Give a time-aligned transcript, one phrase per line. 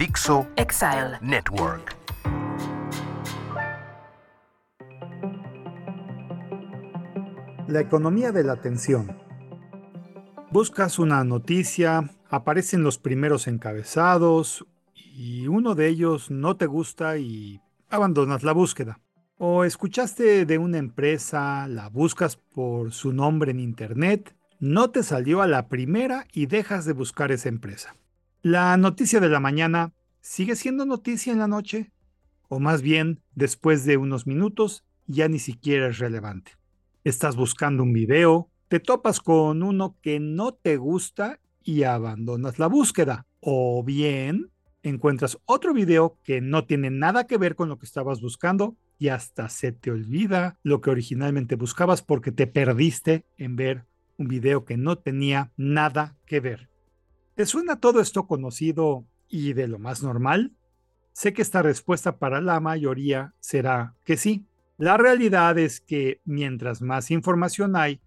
[0.00, 1.18] Dixo Exile.
[1.20, 1.94] Network.
[7.68, 9.14] La economía de la atención.
[10.50, 17.60] Buscas una noticia, aparecen los primeros encabezados y uno de ellos no te gusta y
[17.90, 19.00] abandonas la búsqueda.
[19.36, 25.42] O escuchaste de una empresa, la buscas por su nombre en internet, no te salió
[25.42, 27.96] a la primera y dejas de buscar esa empresa.
[28.42, 31.92] La noticia de la mañana sigue siendo noticia en la noche,
[32.48, 36.52] o más bien después de unos minutos ya ni siquiera es relevante.
[37.04, 42.68] Estás buscando un video, te topas con uno que no te gusta y abandonas la
[42.68, 43.26] búsqueda.
[43.40, 44.50] O bien
[44.82, 49.08] encuentras otro video que no tiene nada que ver con lo que estabas buscando y
[49.08, 53.84] hasta se te olvida lo que originalmente buscabas porque te perdiste en ver
[54.16, 56.69] un video que no tenía nada que ver.
[57.40, 60.52] ¿Te suena todo esto conocido y de lo más normal?
[61.14, 64.44] Sé que esta respuesta para la mayoría será que sí.
[64.76, 67.98] La realidad es que mientras más información hay,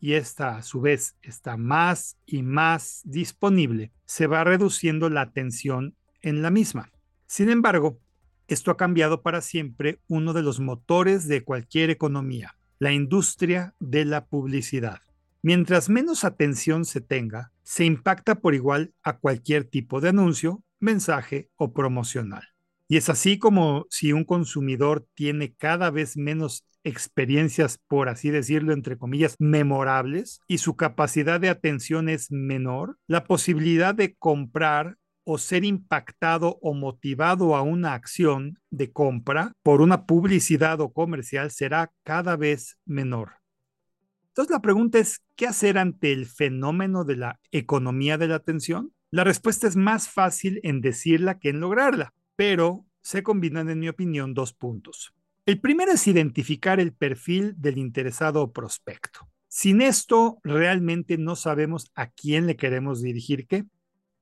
[0.00, 5.94] y esta a su vez está más y más disponible, se va reduciendo la atención
[6.20, 6.90] en la misma.
[7.28, 8.00] Sin embargo,
[8.48, 14.06] esto ha cambiado para siempre uno de los motores de cualquier economía, la industria de
[14.06, 15.02] la publicidad.
[15.44, 21.50] Mientras menos atención se tenga, se impacta por igual a cualquier tipo de anuncio, mensaje
[21.56, 22.44] o promocional.
[22.86, 28.72] Y es así como si un consumidor tiene cada vez menos experiencias, por así decirlo,
[28.72, 35.38] entre comillas, memorables y su capacidad de atención es menor, la posibilidad de comprar o
[35.38, 41.92] ser impactado o motivado a una acción de compra por una publicidad o comercial será
[42.04, 43.41] cada vez menor.
[44.32, 48.92] Entonces la pregunta es, ¿qué hacer ante el fenómeno de la economía de la atención?
[49.10, 53.88] La respuesta es más fácil en decirla que en lograrla pero se combinan, en mi
[53.88, 55.14] opinión, dos puntos.
[55.44, 59.28] El primero es identificar el perfil del interesado o prospecto.
[59.48, 63.64] Sin esto, realmente no sabemos a quién le queremos dirigir qué.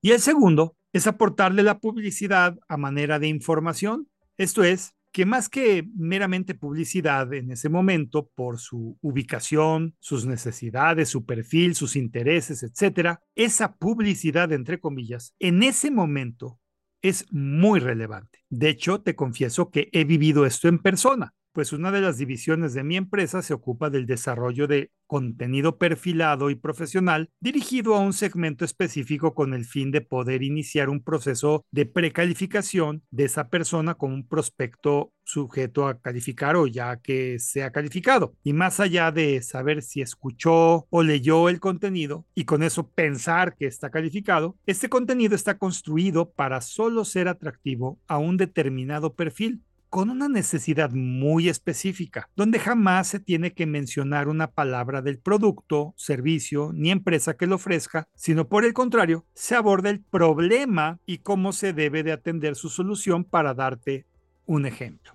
[0.03, 4.09] Y el segundo es aportarle la publicidad a manera de información.
[4.39, 11.09] Esto es, que más que meramente publicidad en ese momento por su ubicación, sus necesidades,
[11.09, 16.59] su perfil, sus intereses, etcétera, esa publicidad entre comillas en ese momento
[17.03, 18.41] es muy relevante.
[18.51, 22.75] De hecho, te confieso que he vivido esto en persona pues una de las divisiones
[22.75, 28.13] de mi empresa se ocupa del desarrollo de contenido perfilado y profesional dirigido a un
[28.13, 33.95] segmento específico con el fin de poder iniciar un proceso de precalificación de esa persona
[33.95, 38.35] como un prospecto sujeto a calificar o ya que sea calificado.
[38.45, 43.57] Y más allá de saber si escuchó o leyó el contenido y con eso pensar
[43.57, 49.63] que está calificado, este contenido está construido para solo ser atractivo a un determinado perfil
[49.91, 55.95] con una necesidad muy específica, donde jamás se tiene que mencionar una palabra del producto,
[55.97, 61.19] servicio ni empresa que lo ofrezca, sino por el contrario, se aborda el problema y
[61.19, 64.07] cómo se debe de atender su solución para darte
[64.47, 65.13] un ejemplo.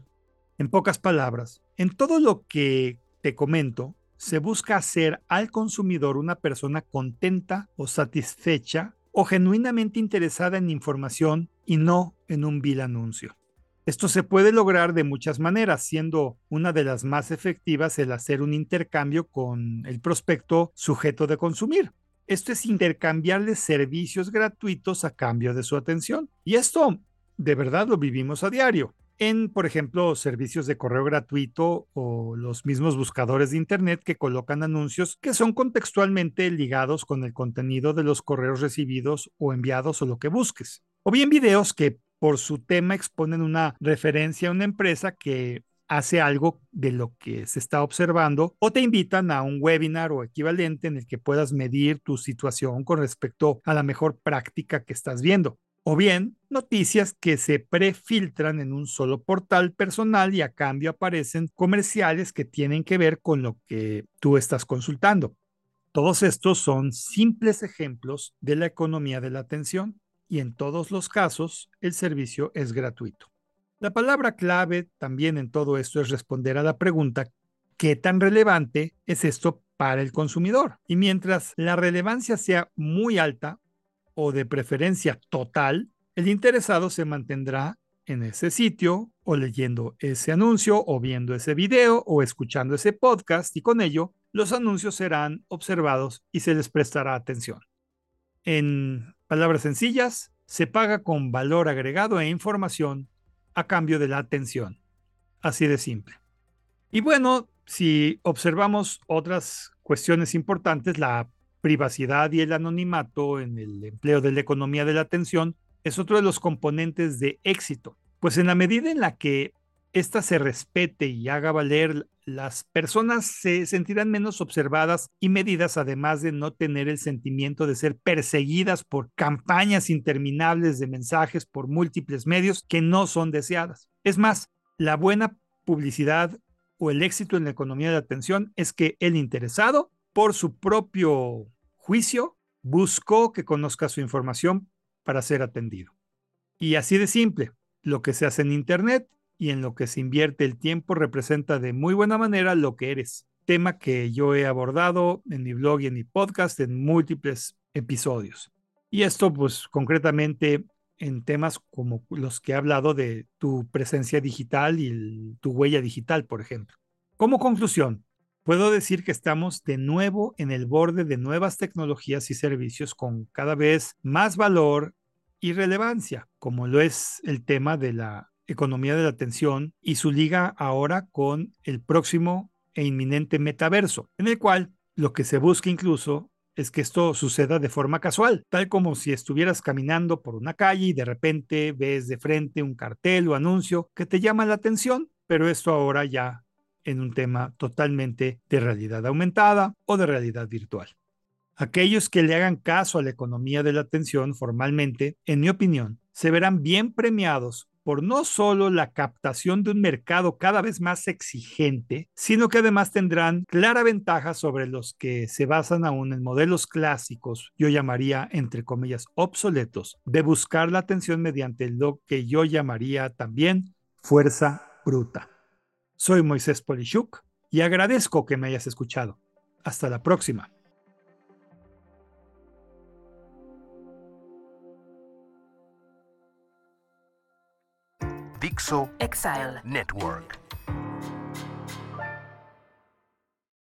[0.57, 6.35] En pocas palabras, en todo lo que te comento, se busca hacer al consumidor una
[6.35, 13.37] persona contenta o satisfecha o genuinamente interesada en información y no en un vil anuncio.
[13.85, 18.41] Esto se puede lograr de muchas maneras, siendo una de las más efectivas el hacer
[18.41, 21.91] un intercambio con el prospecto sujeto de consumir.
[22.25, 26.31] Esto es intercambiarle servicios gratuitos a cambio de su atención.
[26.43, 26.99] Y esto
[27.37, 28.95] de verdad lo vivimos a diario.
[29.19, 34.63] En, por ejemplo, servicios de correo gratuito o los mismos buscadores de Internet que colocan
[34.63, 40.07] anuncios que son contextualmente ligados con el contenido de los correos recibidos o enviados o
[40.07, 40.83] lo que busques.
[41.03, 46.21] O bien videos que por su tema exponen una referencia a una empresa que hace
[46.21, 50.87] algo de lo que se está observando o te invitan a un webinar o equivalente
[50.87, 55.21] en el que puedas medir tu situación con respecto a la mejor práctica que estás
[55.21, 55.59] viendo.
[55.83, 61.49] O bien noticias que se prefiltran en un solo portal personal y a cambio aparecen
[61.53, 65.35] comerciales que tienen que ver con lo que tú estás consultando.
[65.91, 71.09] Todos estos son simples ejemplos de la economía de la atención y en todos los
[71.09, 73.27] casos el servicio es gratuito.
[73.79, 77.29] La palabra clave también en todo esto es responder a la pregunta
[77.77, 80.79] ¿qué tan relevante es esto para el consumidor?
[80.87, 83.59] Y mientras la relevancia sea muy alta
[84.13, 90.83] o de preferencia total, el interesado se mantendrá en ese sitio o leyendo ese anuncio
[90.85, 96.23] o viendo ese video o escuchando ese podcast y con ello los anuncios serán observados
[96.31, 97.59] y se les prestará atención.
[98.43, 103.09] En palabras sencillas, se paga con valor agregado e información
[103.53, 104.79] a cambio de la atención.
[105.41, 106.15] Así de simple.
[106.91, 111.29] Y bueno, si observamos otras cuestiones importantes, la
[111.61, 116.15] privacidad y el anonimato en el empleo de la economía de la atención es otro
[116.15, 119.53] de los componentes de éxito, pues en la medida en la que
[119.93, 126.21] ésta se respete y haga valer, las personas se sentirán menos observadas y medidas, además
[126.21, 132.25] de no tener el sentimiento de ser perseguidas por campañas interminables de mensajes por múltiples
[132.25, 133.89] medios que no son deseadas.
[134.03, 136.39] Es más, la buena publicidad
[136.77, 141.47] o el éxito en la economía de atención es que el interesado, por su propio
[141.75, 144.69] juicio, buscó que conozca su información
[145.03, 145.93] para ser atendido.
[146.57, 147.51] Y así de simple,
[147.83, 149.07] lo que se hace en Internet
[149.37, 152.91] y en lo que se invierte el tiempo representa de muy buena manera lo que
[152.91, 157.55] eres, tema que yo he abordado en mi blog y en mi podcast en múltiples
[157.73, 158.51] episodios.
[158.89, 160.65] Y esto pues concretamente
[160.97, 166.25] en temas como los que he hablado de tu presencia digital y tu huella digital,
[166.25, 166.77] por ejemplo.
[167.17, 168.05] Como conclusión,
[168.43, 173.25] puedo decir que estamos de nuevo en el borde de nuevas tecnologías y servicios con
[173.31, 174.93] cada vez más valor
[175.39, 180.11] y relevancia, como lo es el tema de la economía de la atención y su
[180.11, 185.69] liga ahora con el próximo e inminente metaverso, en el cual lo que se busca
[185.69, 190.53] incluso es que esto suceda de forma casual, tal como si estuvieras caminando por una
[190.53, 194.53] calle y de repente ves de frente un cartel o anuncio que te llama la
[194.55, 196.43] atención, pero esto ahora ya
[196.85, 200.95] en un tema totalmente de realidad aumentada o de realidad virtual.
[201.57, 205.99] Aquellos que le hagan caso a la economía de la atención formalmente, en mi opinión,
[206.11, 211.07] se verán bien premiados por no solo la captación de un mercado cada vez más
[211.07, 216.65] exigente, sino que además tendrán clara ventaja sobre los que se basan aún en modelos
[216.65, 223.11] clásicos, yo llamaría entre comillas obsoletos, de buscar la atención mediante lo que yo llamaría
[223.11, 225.29] también fuerza bruta.
[225.95, 229.19] Soy Moisés Polishuk y agradezco que me hayas escuchado.
[229.63, 230.54] Hasta la próxima.
[238.45, 240.44] Dixo Exile Network.